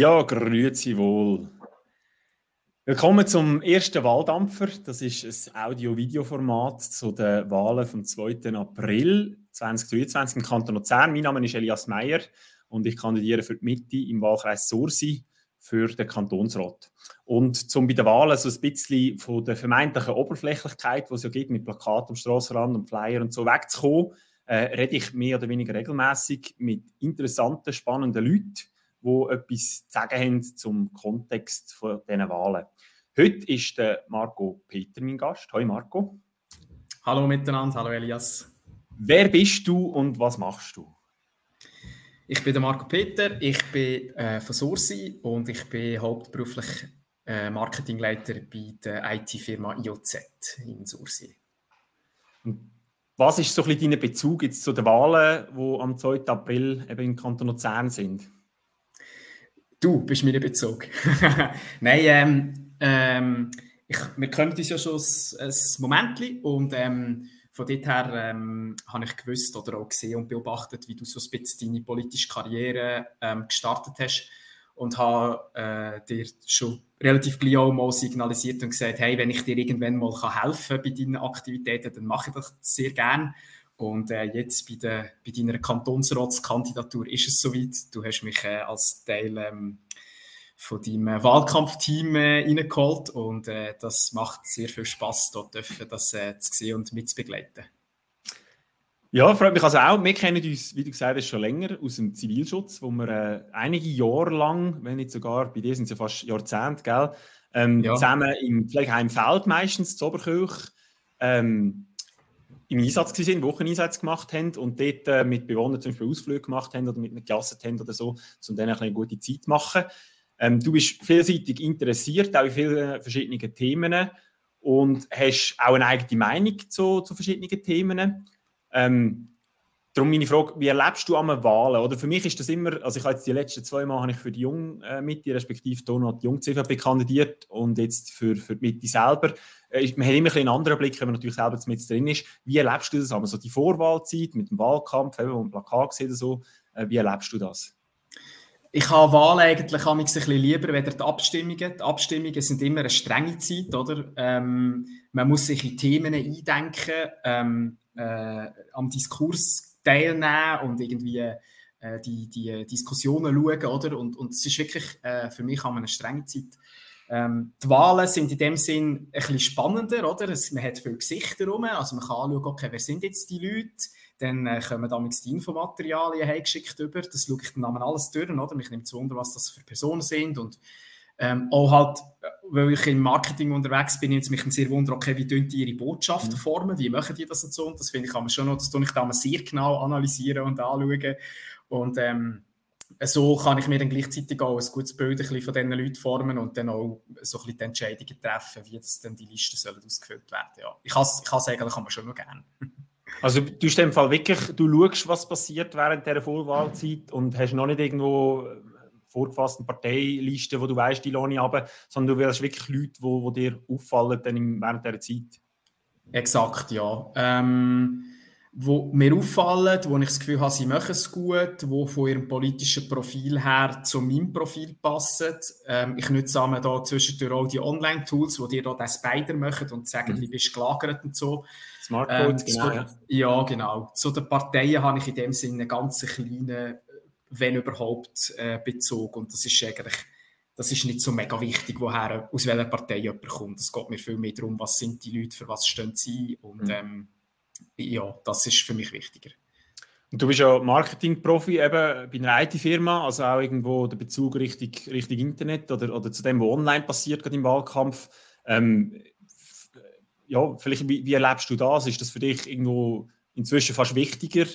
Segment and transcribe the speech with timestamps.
[0.00, 1.46] Ja, grüezi wohl.
[2.86, 4.68] Willkommen zum ersten Wahldampfer.
[4.86, 8.50] Das ist ein Audio-Video-Format zu den Wahlen vom 2.
[8.54, 11.12] April 2023 im Kanton Luzern.
[11.12, 12.20] Mein Name ist Elias Meyer
[12.70, 15.26] und ich kandidiere für die Mitte im Wahlkreis Sursi
[15.58, 16.90] für den Kantonsrat.
[17.26, 21.28] Und zum bei den Wahlen so ein bisschen von der vermeintlichen Oberflächlichkeit, die es ja
[21.28, 24.14] gibt, mit Plakaten am Strassenrand und Flyer und so wegzukommen,
[24.46, 28.69] äh, rede ich mehr oder weniger regelmäßig mit interessanten, spannenden Leuten,
[29.02, 32.66] die etwas zu sagen haben zum Kontext von diesen Wahlen.
[33.16, 35.48] Heute ist der Marco Peter mein Gast.
[35.52, 36.18] Hallo Marco.
[37.04, 38.50] Hallo miteinander, hallo Elias.
[38.98, 40.86] Wer bist du und was machst du?
[42.28, 46.86] Ich bin der Marco Peter, ich bin äh, von Sursi und ich bin hauptberuflich
[47.26, 50.18] äh, Marketingleiter bei der IT-Firma IOZ
[50.64, 51.34] in Sursi.
[53.16, 56.26] Was ist so ein bisschen dein Bezug jetzt zu den Wahlen, die am 2.
[56.26, 58.30] April eben im Kanton Luzern sind?
[59.80, 60.86] Du bist mir Bezug.
[61.80, 63.50] Nein, ähm, ähm,
[63.88, 68.76] ich, wir kennen uns ja schon ein, ein Moment und ähm, von dort her ähm,
[68.86, 72.28] habe ich gewusst oder auch gesehen und beobachtet, wie du so ein bisschen deine politische
[72.28, 74.28] Karriere ähm, gestartet hast
[74.74, 79.44] und habe äh, dir schon relativ gleich auch mal signalisiert und gesagt, hey, wenn ich
[79.44, 83.34] dir irgendwann mal helfen kann bei deinen Aktivitäten, dann mache ich das sehr gerne.
[83.80, 87.74] Und äh, jetzt bei, der, bei deiner Kantonsratskandidatur ist es soweit.
[87.94, 89.78] Du hast mich äh, als Teil ähm,
[90.54, 95.88] von deinem äh, Wahlkampfteam äh, reingeholt und äh, das macht sehr viel Spaß, dort dürfen,
[95.88, 97.64] das äh, zu sehen und mitzubegleiten.
[99.12, 100.04] Ja, freut mich also auch.
[100.04, 103.44] Wir kennen uns, wie du gesagt hast, schon länger aus dem Zivilschutz, wo wir äh,
[103.52, 107.12] einige Jahre lang, wenn nicht sogar, bei dir sind es ja fast Jahrzehnte, gell,
[107.54, 107.94] ähm, ja.
[107.94, 110.68] zusammen im Pflegeheim Feld meistens, zu Oberkirch,
[111.18, 111.86] ähm,
[112.70, 116.72] im Einsatz waren, Wocheneinsatz gemacht haben und dort äh, mit Bewohnern zum Beispiel Ausflüge gemacht
[116.72, 118.16] haben oder mit ihnen gelasset haben oder so,
[118.48, 119.84] um denen eine gute Zeit zu machen.
[120.38, 124.10] Ähm, du bist vielseitig interessiert, auch in vielen verschiedenen Themen
[124.60, 128.28] und hast auch eine eigene Meinung zu, zu verschiedenen Themen.
[128.72, 129.36] Ähm,
[129.92, 131.82] Darum meine Frage, wie erlebst du an Wahlen?
[131.82, 134.12] Oder für mich ist das immer, also ich habe jetzt die letzten zwei Mal habe
[134.12, 138.54] ich für die Jung äh, Mitte, respektive Donald Jung CVP kandidiert und jetzt für, für
[138.54, 139.34] die Mitte selber.
[139.68, 142.24] Äh, man hat immer ein einen anderen Blick, wenn man natürlich selber mit drin ist.
[142.44, 143.10] Wie erlebst du das?
[143.10, 146.42] Aber so die Vorwahlzeit mit dem Wahlkampf, eben, wo ein Plakat sieht oder so,
[146.74, 147.76] äh, wie erlebst du das?
[148.70, 151.58] Ich habe Wahlen eigentlich ein lieber als die Abstimmungen.
[151.58, 154.12] Die Abstimmungen sind immer eine strenge Zeit, oder?
[154.16, 161.18] Ähm, man muss sich in Themen eindenken, ähm, äh, am Diskurs teilnehmen und irgendwie
[161.80, 163.98] äh, die, die Diskussionen schauen, oder?
[163.98, 166.58] Und, und es ist wirklich äh, für mich eine strenge Zeit.
[167.08, 170.28] Ähm, die Wahlen sind in dem Sinn ein bisschen spannender, oder?
[170.28, 173.38] Es, man hat viele Gesichter rum, also man kann anschauen, okay, wer sind jetzt die
[173.38, 173.88] Leute?
[174.18, 178.54] Dann äh, kommen damals die Infomaterialien heimgeschickt über, das schaue ich dann alles durch, oder?
[178.54, 180.58] Mich nimmt zu Wunder, was das für Personen sind und
[181.20, 181.98] ähm, auch halt,
[182.50, 186.32] weil ich im Marketing unterwegs bin, jetzt mich sehr wundern, okay, wie die ihre Botschaften
[186.32, 186.38] mhm.
[186.38, 187.68] formen, wie machen die das und so.
[187.68, 190.44] Und das finde ich kann man schon noch, das tue ich da sehr genau analysieren
[190.44, 191.14] und anschauen.
[191.68, 192.42] Und ähm,
[193.02, 196.38] so kann ich mir dann gleichzeitig auch ein gutes Bild ein von diesen Leuten formen
[196.38, 199.80] und dann auch so ein bisschen die Entscheidungen treffen, wie das dann die Listen sollen
[199.84, 200.48] ausgefüllt werden.
[200.58, 200.76] Ja.
[200.82, 202.44] Ich kann ich sagen, das kann man schon noch gerne.
[203.22, 207.52] Also du hast dem Fall wirklich, du schaust, was passiert während dieser Vorwahlzeit und hast
[207.52, 208.46] noch nicht irgendwo
[209.10, 213.32] vorgefassten Parteiliste, wo du weißt, die lohne ich ab, sondern du willst wirklich Leute, die,
[213.34, 215.40] die dir auffallen dann während dieser Zeit.
[216.12, 217.12] Exakt, ja.
[217.14, 218.04] Ähm,
[218.52, 222.26] wo mir auffallen, wo ich das Gefühl habe, sie machen es gut, wo von ihrem
[222.26, 225.36] politischen Profil her zu meinem Profil passen.
[225.66, 229.70] Ähm, ich nutze zusammen da zwischendurch auch die Online-Tools, die dir da den Spider machen
[229.70, 230.20] und sagen, mhm.
[230.20, 231.44] wie bist du gelagert und so.
[231.80, 232.84] Smartphones, ähm, genau.
[232.84, 233.42] Zu, ja.
[233.44, 233.92] genau.
[233.94, 236.78] Zu den Parteien habe ich in dem Sinne einen ganz kleinen
[237.30, 239.16] wenn überhaupt, äh, Bezug.
[239.16, 239.94] Und das ist eigentlich,
[240.54, 243.60] das ist nicht so mega wichtig, woher, aus welcher Partei jemand kommt.
[243.60, 246.38] Es geht mir viel mehr darum, was sind die Leute, für was stehen sie.
[246.42, 246.70] Und mhm.
[246.70, 247.08] ähm,
[247.76, 249.30] ja, das ist für mich wichtiger.
[250.12, 254.70] Und du bist ja Marketingprofi eben bei einer IT-Firma, also auch irgendwo der Bezug Richtung,
[254.92, 258.08] Richtung Internet oder, oder zu dem, was online passiert, gerade im Wahlkampf.
[258.44, 259.00] Ähm,
[260.26, 261.86] ja, vielleicht, wie, wie erlebst du das?
[261.86, 264.46] Ist das für dich irgendwo inzwischen fast wichtiger,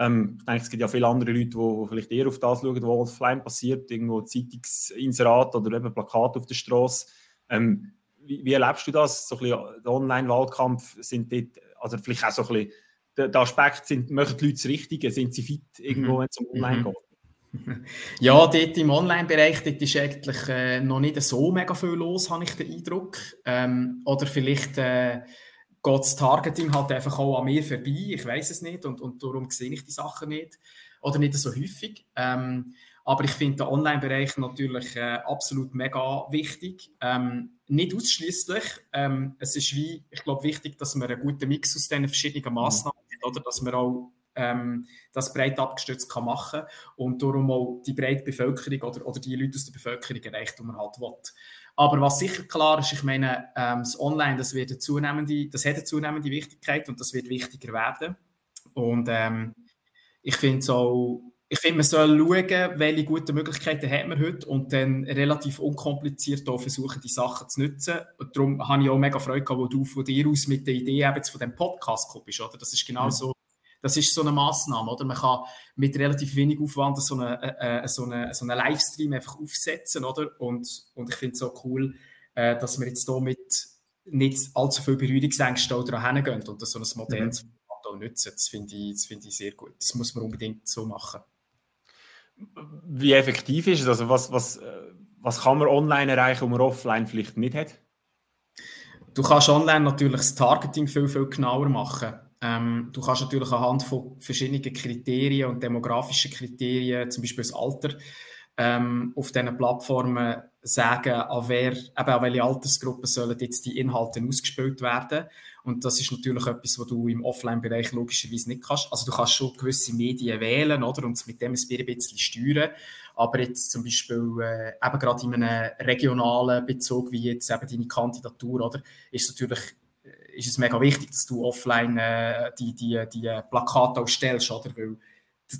[0.00, 2.82] ähm, ich denke, es gibt ja viele andere Leute, die vielleicht eher auf das schauen,
[2.82, 7.06] was offline passiert, irgendwo Zeitungsinserat oder eben Plakat auf der Straße.
[7.50, 9.28] Ähm, wie, wie, erlebst du das?
[9.28, 12.72] So ein bisschen der Online-Wahlkampf sind dort, also vielleicht auch so ein bisschen
[13.18, 16.18] der, der Aspekt, sind, machen die Leute das Richtige, sind sie fit irgendwo, mhm.
[16.20, 16.84] wenn es um Online mhm.
[16.84, 16.96] geht?
[18.20, 22.44] Ja, dort im Online-Bereich dort ist eigentlich äh, noch nicht so mega viel los, habe
[22.44, 23.18] ich den Eindruck.
[23.44, 25.20] Ähm, oder vielleicht äh,
[25.82, 28.12] geht das Targeting halt einfach auch an mir vorbei.
[28.14, 30.58] Ich weiß es nicht und, und darum sehe ich die Sachen nicht
[31.00, 32.06] oder nicht so häufig.
[32.16, 32.74] Ähm,
[33.04, 36.92] Aber ich finde den Online-Bereich natürlich äh, absolut mega wichtig.
[37.00, 38.62] Ähm, nicht ausschließlich.
[38.92, 42.54] Ähm, es ist wie, ich glaube, wichtig, dass man einen guten Mix aus diesen verschiedenen
[42.54, 46.62] Massnahmen hat, oder dass man auch ähm, das breit abgestützt kann machen
[46.96, 50.62] und darum auch die breite Bevölkerung oder, oder die Leute aus der Bevölkerung erreicht, die
[50.62, 51.16] man halt will.
[51.76, 55.64] Aber was sicher klar ist, ich meine, ähm, das Online, das, wird eine zunehmende, das
[55.64, 58.16] hat eine zunehmende Wichtigkeit und das wird wichtiger werden.
[58.74, 59.54] Und ähm,
[60.22, 64.72] ich finde so, ich finde, man soll schauen, welche guten Möglichkeiten hat man heute und
[64.72, 67.98] dann relativ unkompliziert auch versuchen, die Sachen zu nutzen.
[68.18, 70.74] Und darum habe ich auch mega Freude gehabt, wo du von dir aus mit der
[70.74, 72.56] Idee eben von dem Podcast kommst, oder?
[72.56, 73.10] Das ist genau mhm.
[73.10, 73.32] so
[73.82, 75.04] das ist so eine Maßnahme, oder?
[75.04, 75.40] Man kann
[75.76, 80.04] mit relativ wenig Aufwand so einen äh, äh, so eine, so eine Livestream einfach aufsetzen,
[80.04, 80.30] oder?
[80.38, 81.94] Und, und ich finde es so cool,
[82.34, 83.68] äh, dass wir jetzt hier mit
[84.04, 87.52] nicht allzu viel Berührungsängste daran hingehen und das so ein modernes mhm.
[87.66, 88.32] Format auch nutzen.
[88.34, 89.74] Das finde ich, das ich sehr gut.
[89.78, 91.20] Das muss man unbedingt so machen.
[92.86, 93.88] Wie effektiv ist es?
[93.88, 97.78] Also was, was, äh, was kann man online erreichen, wo man offline vielleicht nicht hat?
[99.14, 102.14] Du kannst online natürlich das Targeting viel, viel genauer machen.
[102.42, 107.96] Ähm, du kannst natürlich anhand von verschiedenen Kriterien und demografischen Kriterien, zum Beispiel das Alter,
[108.56, 114.22] ähm, auf diesen Plattformen sagen, an, wer, eben an welche Altersgruppe sollen jetzt die Inhalte
[114.26, 115.26] ausgespielt werden.
[115.64, 118.88] Und das ist natürlich etwas, was du im Offline-Bereich logischerweise nicht kannst.
[118.90, 122.70] Also du kannst schon gewisse Medien wählen oder, und mit dem ein bisschen steuern.
[123.14, 127.88] Aber jetzt zum Beispiel äh, eben gerade in einem regionalen Bezug, wie jetzt eben deine
[127.88, 129.60] Kandidatur, oder, ist natürlich
[130.34, 134.70] ist es mega wichtig, dass du offline äh, die, die, die Plakate auch stellst, oder?
[134.76, 134.96] Weil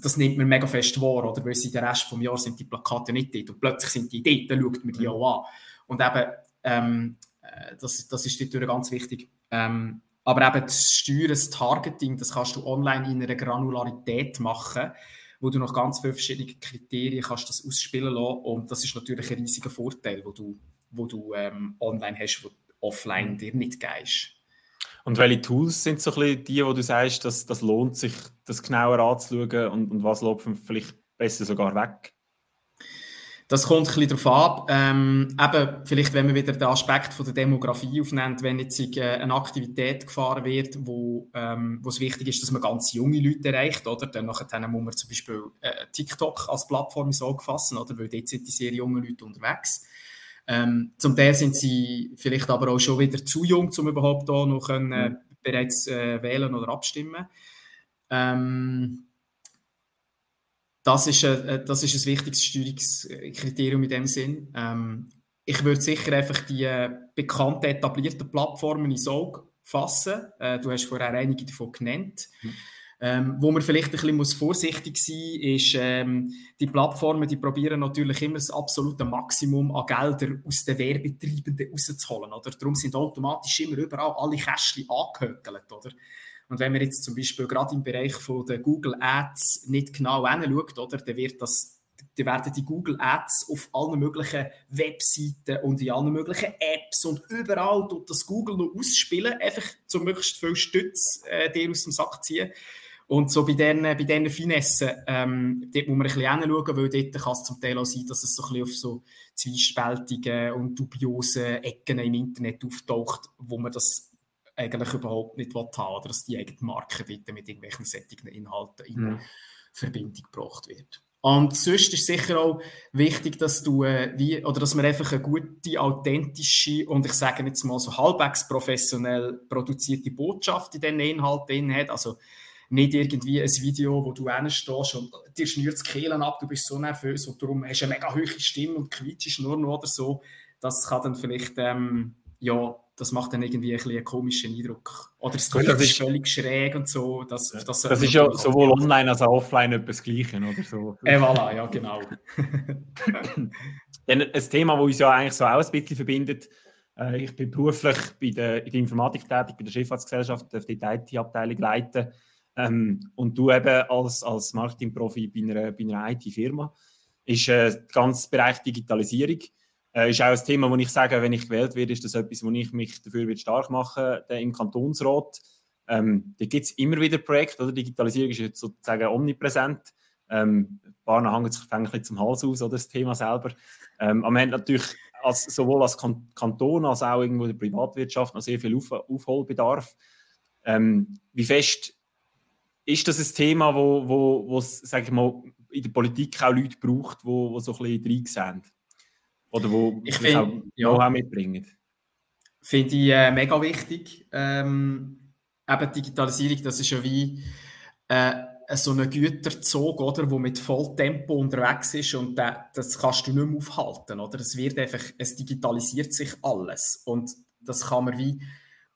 [0.02, 1.44] das nimmt man mega fest wahr, oder?
[1.44, 4.22] Weil sie den Rest vom Jahr sind die Plakate nicht dort und plötzlich sind die
[4.22, 5.44] dort, dann schaut man die auch an.
[5.87, 6.32] Und eben,
[6.62, 9.28] ähm, äh, das, das ist natürlich ganz wichtig.
[9.50, 14.93] Ähm, aber eben das Steuern, das Targeting, das kannst du online in einer Granularität machen,
[15.40, 19.31] wo du noch ganz viele verschiedene Kriterien kannst das ausspielen lassen und das ist natürlich
[19.31, 20.58] ein riesiger Vorteil, wo du,
[20.90, 22.50] wo du ähm, online hast, wo
[22.81, 24.39] offline dir nicht gehst.
[25.05, 28.12] Und welche Tools sind so ein bisschen die, wo du sagst, dass das lohnt sich,
[28.44, 32.12] das genauer anzuschauen und, und was läuft vielleicht besser sogar weg?
[33.50, 34.70] Das kommt ein bisschen darauf ab.
[34.70, 39.02] Ähm, eben, vielleicht, wenn man wieder den Aspekt von der Demografie aufnimmt, wenn jetzt äh,
[39.02, 43.49] eine Aktivität gefahren wird, wo, ähm, wo es wichtig ist, dass man ganz junge Leute
[43.49, 44.06] erreicht, oder?
[44.06, 47.99] Dann nachher muss man zum Beispiel äh, TikTok als Plattform Auge fassen, oder?
[47.99, 49.85] Weil dort sind die sehr jungen Leute unterwegs.
[50.46, 54.46] Ähm, zum Teil sind sie vielleicht aber auch schon wieder zu jung, um überhaupt da
[54.46, 55.10] noch können, äh,
[55.42, 57.26] bereits äh, wählen oder abstimmen.
[58.10, 59.06] Ähm,
[60.82, 64.52] das, ist, äh, das ist ein wichtiges Steuerungskriterium in dem Sinn.
[64.54, 65.08] Ähm,
[65.44, 70.22] ich würde sicher einfach die äh, bekannten, etablierten Plattformen ins Auge fassen.
[70.38, 72.28] Äh, du hast vorher einige davon genannt.
[72.42, 72.54] Mhm.
[73.02, 77.81] Ähm, wo man vielleicht ein bisschen vorsichtig sein muss, ist, ähm, die Plattformen, die probieren
[77.81, 82.32] natürlich immer das absolute Maximum an Geldern aus den Werbetreibenden rauszuholen.
[82.32, 82.50] Oder?
[82.50, 85.73] Darum sind automatisch immer überall alle Kästchen angehökelt.
[85.73, 85.91] Oder?
[86.50, 90.28] Und wenn man jetzt zum Beispiel gerade im Bereich von der Google Ads nicht genau
[90.28, 91.80] hinschaut, oder, dann wird das
[92.16, 97.23] dann werden die Google Ads auf allen möglichen Webseiten und in allen möglichen Apps und
[97.28, 101.92] überall tut das Google noch ausspielen, einfach zum möglichst viel Stütz äh, dir aus dem
[101.92, 102.52] Sack ziehen.
[103.11, 106.88] Und so bei diesen, bei diesen Finessen, ähm, dort muss man ein bisschen hinschauen, weil
[106.88, 109.02] dort kann es zum Teil auch sein, dass es so ein bisschen auf so
[109.35, 114.12] zwiespältige und dubiose Ecken im Internet auftaucht, wo man das
[114.55, 118.87] eigentlich überhaupt nicht haben will, oder dass die eigene Marke dort mit irgendwelchen sättigen Inhalten
[118.87, 119.21] in mhm.
[119.73, 121.02] Verbindung gebracht wird.
[121.21, 122.62] Und sonst ist sicher auch
[122.93, 127.45] wichtig, dass du äh, wie, oder dass man einfach eine gute, authentische und ich sage
[127.45, 131.90] jetzt mal so halbwegs professionell produzierte Botschaft in diesen Inhalten hat.
[131.90, 132.17] Also
[132.71, 136.67] nicht irgendwie ein Video, wo du stehst und dir schnürt die Kehlen ab, du bist
[136.67, 139.89] so nervös und darum hast du eine mega hohe Stimme und quietschst nur noch oder
[139.89, 140.23] so.
[140.61, 145.12] Das kann dann vielleicht, ähm, ja, das macht dann irgendwie ein einen komischen Eindruck.
[145.19, 147.25] Oder das Gut, ist völlig schräg und so.
[147.25, 150.99] Das, das, das ist ja sowohl online als auch offline etwas Gleiche, oder so.
[151.05, 152.00] Äh, voilà, ja, genau.
[154.07, 156.49] Dann ein Thema, das uns ja eigentlich so auch ein bisschen verbindet,
[156.97, 160.79] äh, ich bin beruflich bei der, in der Informatik tätig, bei der Schifffahrtsgesellschaft, darf die
[160.81, 162.12] IT-Abteilung leiten.
[162.57, 166.75] Ähm, und du eben als, als Marketingprofi bei einer, einer IT-Firma,
[167.25, 169.38] ist äh, der ganze Bereich Digitalisierung.
[169.92, 172.42] Äh, ist auch ein Thema, wo ich sage, wenn ich gewählt werde, ist das etwas,
[172.42, 175.40] wo ich mich dafür stark machen will, im Kantonsrat.
[175.88, 177.73] Ähm, da gibt es immer wieder Projekte, oder?
[177.73, 179.80] Digitalisierung ist jetzt sozusagen omnipräsent.
[180.28, 183.52] Ähm, ein paar hängen sich ein bisschen zum Hals aus, oder das Thema selber.
[183.99, 184.85] Ähm, am Ende natürlich
[185.23, 189.97] als, sowohl als Kanton als auch irgendwo der Privatwirtschaft noch sehr viel Auf Aufholbedarf.
[190.64, 191.95] Ähm, wie fest
[192.92, 196.76] ist das ein Thema, wo, wo, wo sage ich mal, in der Politik auch Leute
[196.78, 198.62] braucht, die, die so ein bisschen reinsehen.
[199.50, 201.66] Oder die ich find, auch ja, mitbringen.
[202.62, 204.26] Finde ich äh, mega wichtig.
[204.32, 205.35] Ähm,
[205.68, 207.42] eben Digitalisierung, das ist ja wie
[208.09, 208.32] äh,
[208.76, 213.47] so ein Güterzug, oder, der mit Volltempo unterwegs ist und der, das kannst du nicht
[213.47, 214.20] mehr aufhalten.
[214.20, 214.40] Oder?
[214.40, 217.02] Es, wird einfach, es digitalisiert sich alles.
[217.04, 217.30] Und
[217.61, 218.40] das kann man wie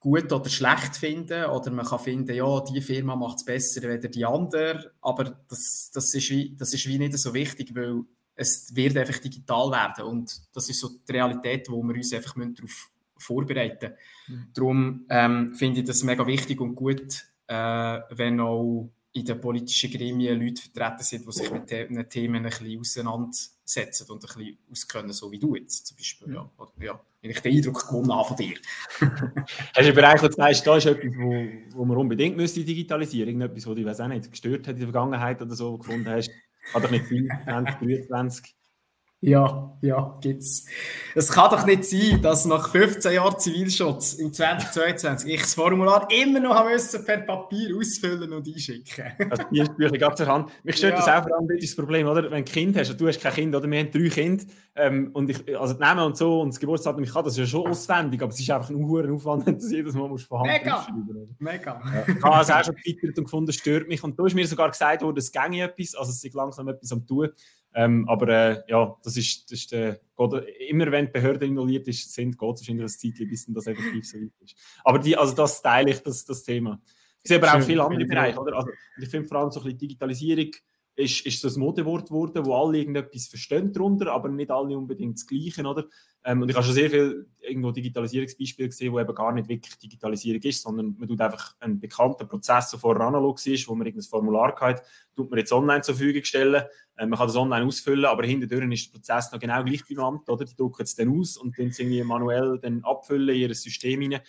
[0.04, 4.06] gut oder schlecht finden oder man kann finden, ja, die Firma macht es besser als
[4.11, 8.02] die andere, aber das, das, ist wie, das ist wie nicht so wichtig, weil
[8.37, 12.34] es wird einfach digital werden und das ist so die Realität, wo wir uns einfach
[12.34, 13.94] darauf vorbereiten
[14.26, 14.40] müssen.
[14.40, 14.50] Mhm.
[14.52, 19.90] Darum ähm, finde ich das mega wichtig und gut, äh, wenn auch in den politischen
[19.90, 24.59] Gremien Leute vertreten sind, die sich mit diesen Themen ein bisschen auseinandersetzen und ein bisschen
[24.71, 26.35] auskennen, so wie du jetzt zum Beispiel.
[26.35, 28.54] Ja, oder, ja wenn ich den Eindruck gewonnen habe von dir.
[29.75, 33.56] Hast du aber eigentlich gesagt, da ist etwas, wo, wo man unbedingt müsste digitalisieren müsste?
[33.56, 36.30] Irgendetwas, was dich, weiß auch nicht, gestört hat in der Vergangenheit oder so, gefunden hast?
[36.73, 38.54] Kann doch nicht sein, 2023.
[39.26, 40.66] Ja, ja, gibt's.
[41.14, 46.07] Es kann doch nicht sein, dass nach 15 Jahren Zivilschutz im 2022 ich das Formular
[46.11, 49.12] immer noch haben müssen per Papier ausfüllen und einschicken.
[49.31, 50.50] Also die Bücher gab zur Hand.
[50.62, 50.99] Mich stört ja.
[50.99, 52.23] das auch vor allem das Problem, oder?
[52.25, 54.45] Wenn du ein Kind hast, und du hast kein Kind, oder wir haben drei Kinder,
[54.76, 57.47] ähm, und ich, also die Namen und so und das Geburtsdatum, ich kann das ja
[57.47, 60.26] schon auswendig, aber es ist einfach ein hoher Aufwand, wenn du das jedes Mal musst
[60.26, 60.87] von Hand Mega,
[61.38, 61.81] mega.
[61.95, 62.14] Ja.
[62.14, 64.04] Ich habe es auch schon getwittert und gefunden, stört mich.
[64.04, 66.93] Und da ist mir sogar gesagt worden, es ginge etwas, also es ist langsam etwas
[66.93, 67.31] am tun.
[67.75, 70.00] Ähm, aber äh, ja, das ist, das ist der,
[70.69, 74.07] immer wenn die Behörde involviert ist, sind, geht es wahrscheinlich ein Zeitchen, bis das effektiv
[74.07, 74.57] so weit ist.
[74.85, 76.81] Aber die, also das teile ich, das, das Thema.
[77.23, 78.57] Ich sehe aber auch viele andere Bereiche, oder?
[78.57, 80.50] Also, ich finde vor allem so ein bisschen Digitalisierung
[80.96, 85.26] ist, ist ein Modewort geworden, wo alle irgendetwas verstehen darunter, aber nicht alle unbedingt das
[85.26, 85.86] Gleiche, oder?
[86.24, 89.76] Ähm, und ich habe schon sehr viele irgendwo Digitalisierungsbeispiele gesehen, wo eben gar nicht wirklich
[89.76, 93.86] Digitalisierung ist, sondern man tut einfach einen bekannten Prozess, der vorher analog ist, wo man
[93.86, 94.82] irgendein Formular hat,
[95.16, 96.62] tut man jetzt online zur Verfügung stellen.
[96.96, 100.28] Ähm, man kann das online ausfüllen, aber hinterher ist der Prozess noch genau gleich benannt,
[100.28, 100.44] oder?
[100.44, 104.20] Die drucken es dann aus und dann irgendwie manuell dann abfüllen in ihr System hinein.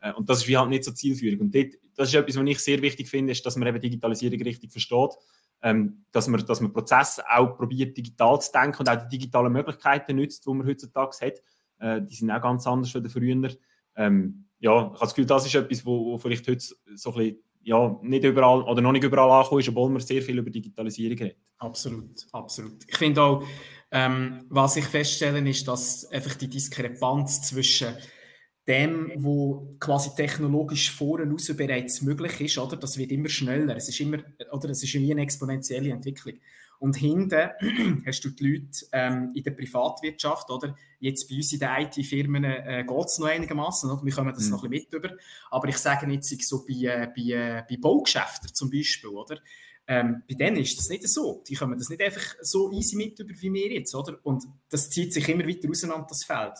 [0.00, 1.40] Äh, und das ist wie halt nicht so zielführend.
[1.40, 4.42] Und dort, das ist etwas, was ich sehr wichtig finde, ist, dass man eben Digitalisierung
[4.42, 5.10] richtig versteht
[5.62, 9.52] ähm, dass, man, dass man Prozesse auch probiert, digital zu denken und auch die digitalen
[9.52, 11.42] Möglichkeiten nützt, die man heutzutage hat.
[11.80, 13.50] Äh, die sind auch ganz anders als früher.
[13.96, 17.16] Ähm, ja, ich habe das Gefühl, das ist etwas, wo, wo vielleicht heute so ein
[17.16, 20.50] bisschen, ja, nicht überall oder noch nicht überall angekommen ist, obwohl man sehr viel über
[20.50, 21.36] Digitalisierung redet.
[21.58, 22.84] Absolut, absolut.
[22.86, 23.42] Ich finde auch,
[23.90, 27.94] ähm, was ich feststelle, ist, dass einfach die Diskrepanz zwischen
[28.68, 32.76] dem, wo quasi technologisch vorne raus bereits möglich ist, oder?
[32.76, 33.74] Das wird immer schneller.
[33.74, 34.18] Es ist immer,
[34.52, 34.68] oder?
[34.68, 36.34] Es ist wie eine exponentielle Entwicklung.
[36.78, 37.50] Und hinten
[38.06, 40.76] hast du die Leute ähm, in der Privatwirtschaft, oder?
[41.00, 44.04] Jetzt bei uns in den IT-Firmen äh, geht es noch einigermaßen, oder?
[44.04, 44.50] Wir kommen das mhm.
[44.50, 45.16] noch ein bisschen mit über.
[45.50, 49.38] Aber ich sage jetzt so bei, äh, bei, äh, bei Baugeschäften zum Beispiel, oder?
[49.86, 51.42] Ähm, bei denen ist das nicht so.
[51.48, 54.18] Die kommen das nicht einfach so easy mit über wie wir jetzt, oder?
[54.22, 56.58] Und das zieht sich immer weiter auseinander, das Feld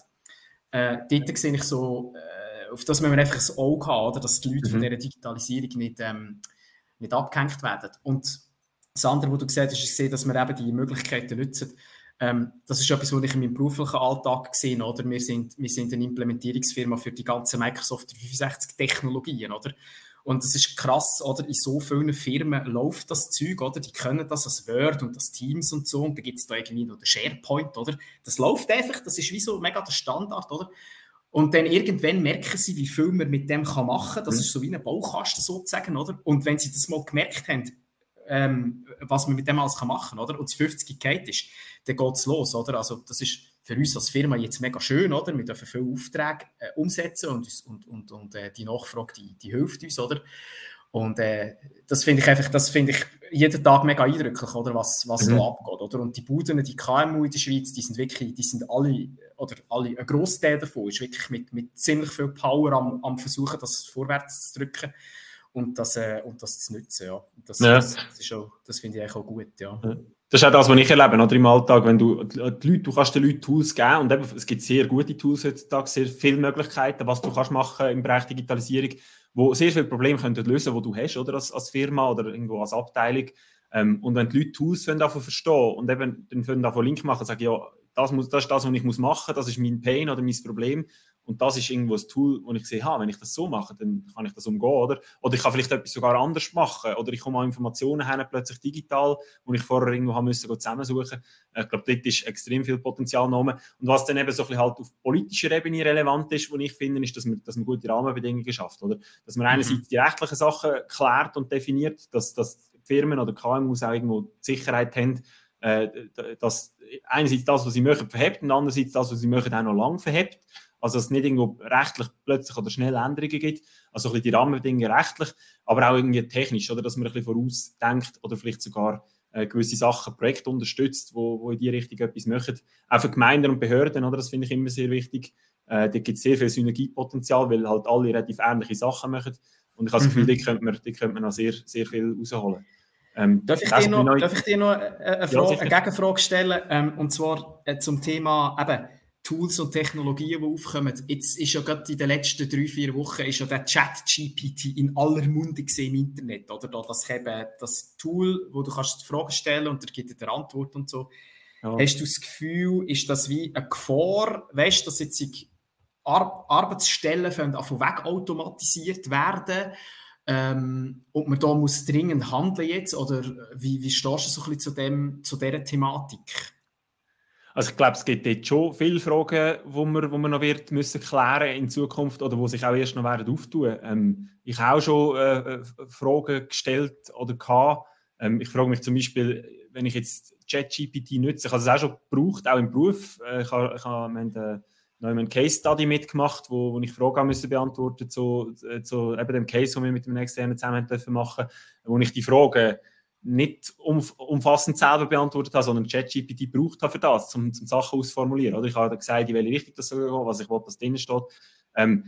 [0.71, 4.21] äh, dort sehe ich so, äh, auf das müssen wir einfach ein Auge haben, oder?
[4.21, 4.73] dass die Leute mhm.
[4.73, 6.43] von dieser Digitalisierung nicht, ähm,
[6.99, 7.91] nicht abgehängt werden.
[8.03, 8.27] Und
[8.95, 11.73] das andere, was du gesagt hast, ist, gesehen, dass wir eben die Möglichkeiten nutzen.
[12.21, 15.69] Ähm, das ist etwas, was ich in meinem beruflichen Alltag gesehen oder wir sind, wir
[15.69, 19.73] sind eine Implementierungsfirma für die ganzen Microsoft 365 Technologien, oder?
[20.29, 21.47] Und das ist krass, oder?
[21.47, 23.81] In so vielen Firmen läuft das Zeug, oder?
[23.81, 26.05] Die können das als Word und das Teams und so.
[26.05, 27.97] Und da gibt es da irgendwie noch den SharePoint, oder?
[28.27, 30.71] Das läuft einfach, das ist wie so mega der Standard, oder?
[31.31, 34.25] Und dann irgendwann merken sie, wie viel man mit dem kann machen kann.
[34.27, 34.41] Das mhm.
[34.43, 36.21] ist so wie ein Baukasten sozusagen, oder?
[36.25, 37.65] Und wenn sie das mal gemerkt haben,
[38.27, 40.39] ähm, was man mit dem alles kann machen kann, oder?
[40.39, 41.47] Und das 50 geht ist,
[41.87, 42.77] dann geht es los, oder?
[42.77, 45.37] Also das ist für uns als Firma jetzt mega schön, oder?
[45.37, 49.51] Wir dürfen viele Aufträge äh, umsetzen und, und, und, und äh, die Nachfrage, die, die
[49.51, 50.23] hilft uns, oder?
[50.91, 51.57] Und äh,
[51.87, 54.75] das finde ich einfach, das finde ich jeden Tag mega eindrücklich, oder?
[54.75, 55.37] Was, was mhm.
[55.37, 56.01] da abgeht, oder?
[56.01, 59.57] Und die Buden, die KMU in der Schweiz, die sind wirklich, die sind alle, oder
[59.69, 63.85] alle, ein Großteil davon ist wirklich mit, mit ziemlich viel Power am, am Versuchen, das
[63.85, 64.95] vorwärts zu drücken
[65.53, 67.23] und das, äh, und das zu nutzen, ja.
[67.45, 67.75] Das, ja.
[67.75, 68.35] das, das,
[68.65, 69.79] das finde ich eigentlich auch gut, ja.
[69.85, 69.97] ja.
[70.31, 71.87] Das ist auch das, was ich erlebe oder, im Alltag.
[71.87, 74.87] Wenn du, die Leute, du kannst den Leuten Tools geben und eben, es gibt sehr
[74.87, 78.91] gute Tools heutzutage, sehr viele Möglichkeiten, was du kannst machen im Bereich Digitalisierung,
[79.33, 82.61] wo sehr viele Probleme können lösen die du hast oder als, als Firma oder irgendwo
[82.61, 83.31] als Abteilung.
[83.73, 87.43] Ähm, und wenn die Leute Tools davon verstehen und eben dann davon Link machen sagen,
[87.43, 87.59] ja,
[87.95, 90.37] das, muss, das ist das, was ich machen muss, das ist mein Pain oder mein
[90.45, 90.85] Problem
[91.29, 93.75] und das ist irgendwo ein Tool, wo ich sehe, ha, wenn ich das so mache,
[93.75, 94.99] dann kann ich das umgehen, oder?
[95.21, 96.95] Oder ich kann vielleicht etwas sogar anders machen.
[96.95, 101.23] Oder ich komme an Informationen her, plötzlich digital, wo ich vorher irgendwo haben müssen, zusammensuchen.
[101.55, 103.59] Ich glaube, dort ist extrem viel Potenzial genommen.
[103.79, 106.73] Und was dann eben so ein bisschen halt auf politischer Ebene relevant ist, wo ich
[106.73, 108.97] finde, ist, dass man, dass man gute Rahmenbedingungen schafft, oder?
[109.27, 109.89] Dass man einerseits mhm.
[109.91, 114.97] die rechtlichen Sachen klärt und definiert, dass, dass Firmen oder KMUs auch irgendwo die Sicherheit
[114.97, 115.23] haben,
[115.61, 115.89] äh,
[116.41, 119.75] dass einerseits das, was sie machen, verhebt und andererseits das, was sie machen, auch noch
[119.75, 120.39] lang verhebt.
[120.81, 123.65] Also dass es nicht irgendwo rechtlich plötzlich oder schnell Änderungen gibt.
[123.93, 125.31] Also ein bisschen die Rahmenbedingungen rechtlich,
[125.65, 129.77] aber auch irgendwie technisch, oder dass man ein bisschen vorausdenkt oder vielleicht sogar äh, gewisse
[129.77, 132.59] Sachen, Projekte unterstützt, wo, wo in die Richtung etwas machen.
[132.89, 134.17] Auch für Gemeinden und Behörden, oder?
[134.17, 135.35] das finde ich immer sehr wichtig.
[135.67, 139.37] Äh, da gibt es sehr viel Synergiepotenzial, weil halt alle relativ ähnliche Sachen machen.
[139.75, 140.29] Und ich habe das Gefühl, mhm.
[140.29, 142.67] die könnte man, die könnte man noch sehr, sehr viel rausholen.
[143.15, 146.21] Ähm, darf, ich dir noch, darf ich dir noch eine, eine, Frage, ja, eine Gegenfrage
[146.21, 146.63] stellen?
[146.71, 148.89] Ähm, und zwar äh, zum Thema eben,
[149.29, 150.95] Tools und Technologien, die aufkommen.
[151.07, 154.97] Jetzt ist ja gerade in den letzten drei, vier Wochen ist ja der Chat-GPT in
[154.97, 156.51] aller Munde gesehen im Internet.
[156.51, 160.33] Oder da, das, eben, das Tool, wo du kannst Fragen stellen und er gibt dir
[160.33, 161.11] Antwort und so.
[161.63, 161.77] Ja.
[161.79, 165.23] Hast du das Gefühl, ist das wie eine Gefahr, weißt dass jetzt
[166.05, 169.75] Ar Arbeitsstellen von weg automatisiert werden
[170.31, 173.23] ähm, ob man da muss dringend handeln jetzt oder
[173.57, 176.53] wie, wie stehst du so ein bisschen zu, dem, zu dieser Thematik?
[177.59, 180.71] Also ich glaube, es gibt jetzt schon viele Fragen, die man, wo man noch wird
[180.71, 183.77] müssen klären in Zukunft oder wo sich auch erst noch werden auftun.
[183.83, 187.89] Ähm, ich habe auch schon äh, äh, Fragen gestellt oder gehabt.
[188.21, 191.79] Ähm, ich frage mich zum Beispiel, wenn ich jetzt ChatGPT nutze, ich habe es auch
[191.79, 193.19] schon gebraucht, auch im Beruf.
[193.29, 194.63] Äh, ich habe, ich habe wir haben,
[195.01, 198.53] noch einen Case Study mitgemacht, wo, wo ich Fragen müssen beantworten zu,
[198.85, 201.47] zu eben dem Case, den wir mit dem externen zusammen dürfen machen,
[201.83, 202.77] wo ich die Fragen
[203.23, 208.57] nicht umfassend selber beantwortet habe, sondern ChatGPT braucht habe für das, um, um Sachen auszuformulieren.
[208.57, 208.69] Oder?
[208.69, 211.23] Ich habe gesagt, in welche Richtung das gehen, was ich will, dass drin steht.
[211.77, 212.05] Ähm,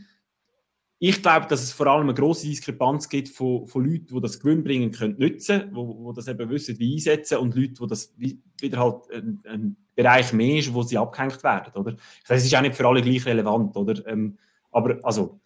[1.02, 4.38] ich glaube, dass es vor allem eine grosse Diskrepanz gibt von, von Leuten, die das
[4.38, 8.14] Gewinn bringen können, nutzen, wo, wo das eben wissen, wie einsetzen und Leute, die das
[8.18, 11.96] wieder halt ein, ein Bereich mehr ist, wo sie abgehängt werden, oder?
[12.28, 14.06] Das ist auch nicht für alle gleich relevant, oder?
[14.06, 14.38] Ähm,
[14.70, 15.40] aber also,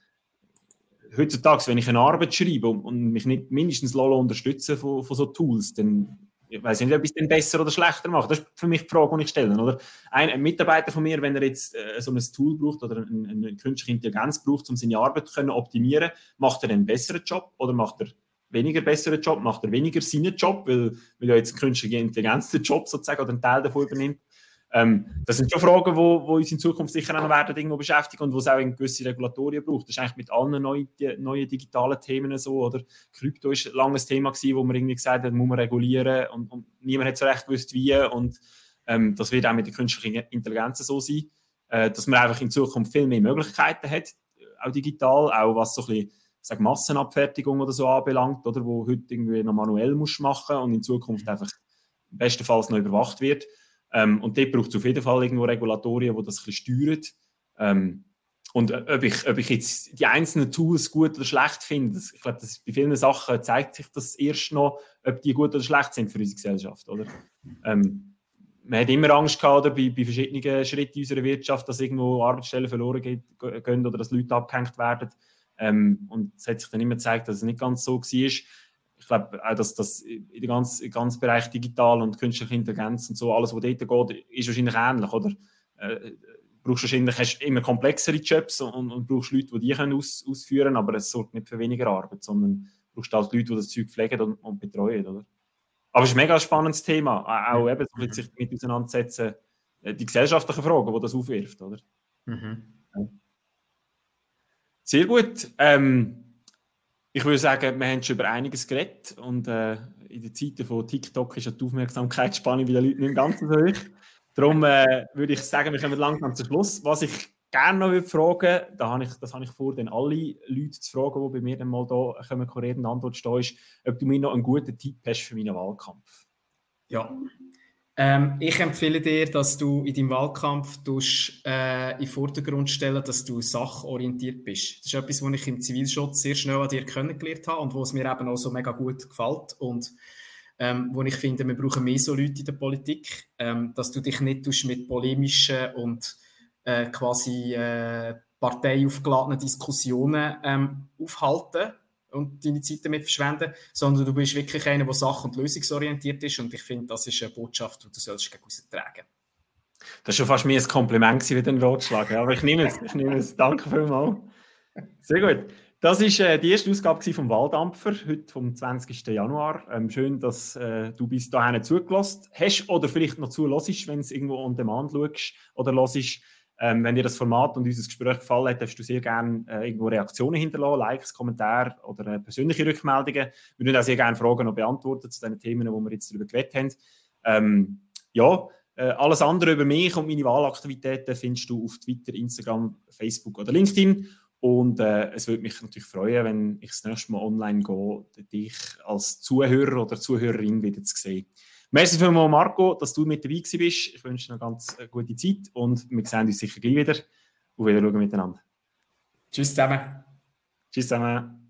[1.17, 5.27] heutzutage, wenn ich eine Arbeit schreibe und, mich nicht mindestens Lolo unterstützen von, von so
[5.27, 6.19] Tools, dann
[6.55, 8.29] ich weiß nicht, ob ich es denn besser oder schlechter mache.
[8.29, 9.61] Das ist für mich die Frage, die ich stelle.
[9.61, 9.79] Oder?
[10.13, 13.29] Ein, ein Mitarbeiter von mir, wenn er jetzt äh, so ein Tool braucht oder eine,
[13.29, 17.73] eine künstliche Intelligenz braucht, um seine Arbeit zu optimieren, macht er einen besseren Job oder
[17.73, 18.09] macht er
[18.51, 22.63] weniger besseren Job, macht er weniger seinen Job, weil, weil ja jetzt künstliche Intelligenz den
[22.63, 24.21] Job sozusagen oder einen Teil davon übernimmt.
[24.77, 28.25] Ähm, das sind schon Fragen, die uns in Zukunft sicher auch noch werden irgendwo beschäftigen
[28.25, 29.89] und wo es auch gewisse Regulatorien braucht.
[29.89, 32.65] Das ist eigentlich mit allen neuen, neuen digitalen Themen so.
[32.65, 32.83] Oder
[33.13, 36.51] Krypto ist ein langes Thema gewesen, wo man irgendwie gesagt hat, muss man regulieren und,
[36.51, 37.95] und niemand hat so recht gewusst, wie.
[37.95, 38.41] Und
[38.89, 41.31] ähm, das wird auch mit der künstlichen Intelligenz so sein,
[41.69, 44.09] äh, dass man einfach in Zukunft viel mehr Möglichkeiten hat,
[44.61, 46.11] auch digital, auch was so ein bisschen
[46.41, 50.83] sag, Massenabfertigung oder so anbelangt, oder wo heute irgendwie noch manuell muss machen und in
[50.83, 51.51] Zukunft einfach
[52.11, 53.45] bestenfalls noch überwacht wird.
[53.95, 57.01] Ähm, und dort braucht es auf jeden Fall irgendwo Regulatorien, die das ein bisschen steuern.
[57.59, 58.05] Ähm,
[58.53, 62.13] und äh, ob ich, ob ich jetzt die einzelnen Tools gut oder schlecht finde, das,
[62.13, 65.95] ich glaube, bei vielen Sachen zeigt sich das erst noch, ob die gut oder schlecht
[65.95, 66.89] sind für unsere Gesellschaft.
[66.89, 67.07] Oder?
[67.65, 68.17] Ähm,
[68.65, 72.69] man hat immer Angst gehabt oder, bei, bei verschiedenen Schritten unserer Wirtschaft, dass irgendwo Arbeitsstellen
[72.69, 75.11] verloren gehen oder dass Leute abgehängt werden.
[75.57, 78.31] Ähm, und es hat sich dann immer gezeigt, dass es nicht ganz so war
[79.05, 83.35] ich glaube auch, dass das in dem ganzen, Bereich digital und künstliche Intelligenz und so,
[83.35, 85.31] alles, was dort geht, ist wahrscheinlich ähnlich, oder?
[85.77, 86.13] Äh,
[86.63, 90.69] brauchst wahrscheinlich hast immer komplexere Jobs und, und brauchst Leute, die die können aus, ausführen
[90.69, 93.91] können, aber es sorgt nicht für weniger Arbeit, sondern brauchst halt Leute, die das Zeug
[93.91, 95.27] pflegen und, und betreuen, oder?
[95.93, 99.35] Aber es ist ein mega spannendes Thema, auch eben mit sich damit auseinandersetzen,
[99.83, 101.77] äh, die gesellschaftlichen Fragen, die das aufwirft, oder?
[102.25, 102.63] Mhm.
[104.83, 105.51] Sehr gut.
[105.59, 106.24] Ähm,
[107.17, 109.75] ich würde sagen, wir haben schon über einiges geredet und äh,
[110.09, 113.47] in den Zeiten von TikTok ist ja die Aufmerksamkeitsspanne bei den Leuten nicht ganz so
[113.47, 113.79] hoch.
[114.35, 116.85] Darum äh, würde ich sagen, wir kommen langsam zum Schluss.
[116.85, 120.35] Was ich gerne noch würde fragen, da habe ich, das habe ich vor, dann alle
[120.49, 123.55] Leute zu fragen, die bei mir dann mal da kommen, reden, Antwort stehen, ist,
[123.87, 126.27] ob du mir noch einen guten Tipp hast für meinen Wahlkampf.
[126.89, 127.17] Ja,
[127.97, 133.03] ähm, ich empfehle dir, dass du in deinem Wahlkampf tust, äh, in den Vordergrund stellen,
[133.05, 134.81] dass du sachorientiert bist.
[134.81, 137.93] Das ist etwas, was ich im Zivilschutz sehr schnell an dir kennengelernt habe und was
[137.93, 139.93] mir eben auch so mega gut gefällt und
[140.59, 144.01] ähm, wo ich finde, wir brauchen mehr so Leute in der Politik, ähm, dass du
[144.01, 146.17] dich nicht mit polemischen und
[146.65, 151.73] äh, quasi äh, parteiaufgeladenen Diskussionen ähm, aufhalten
[152.15, 156.39] und deine Zeit damit verschwenden, sondern du bist wirklich einer, der sach- und lösungsorientiert ist
[156.39, 159.07] und ich finde, das ist eine Botschaft, die du sollst gegen tragen
[160.05, 162.95] Das war schon fast mir ein Kompliment wie ein Rotschlag, aber ich nehme es, ich
[162.95, 163.37] nehme es.
[163.37, 164.19] Danke vielmals.
[165.01, 165.53] Sehr gut.
[165.85, 169.07] Das war äh, die erste Ausgabe vom Walddampfer, heute vom 20.
[169.09, 169.65] Januar.
[169.71, 174.11] Ähm, schön, dass äh, du bis dahin zugelassen hast oder vielleicht noch zulässt, wenn es
[174.11, 176.23] irgendwo on demand schaust oder hörst.
[176.61, 179.67] Ähm, wenn dir das Format und unser Gespräch gefallen hat, darfst du sehr gerne äh,
[179.67, 183.27] irgendwo Reaktionen hinterlassen, Likes, Kommentare oder äh, persönliche Rückmeldungen.
[183.57, 186.27] Wir würden auch sehr gerne Fragen noch beantworten zu den Themen, die wir jetzt darüber
[186.27, 186.69] geredet haben.
[187.25, 187.81] Ähm,
[188.13, 193.39] ja, äh, alles andere über mich und meine Wahlaktivitäten findest du auf Twitter, Instagram, Facebook
[193.39, 194.09] oder LinkedIn.
[194.41, 198.55] Und äh, es würde mich natürlich freuen, wenn ich das nächste Mal online gehe, dich
[198.85, 201.27] als Zuhörer oder Zuhörerin wieder zu sehen.
[201.75, 203.53] Merci vielmals, Marco, dass du mit dabei bist.
[203.53, 206.95] Ich wünsche dir eine ganz äh, gute Zeit und wir sehen uns sicher gleich wieder
[207.57, 208.41] und wieder schauen miteinander.
[209.33, 210.05] Tschüss zusammen.
[210.71, 211.44] Tschüss zusammen.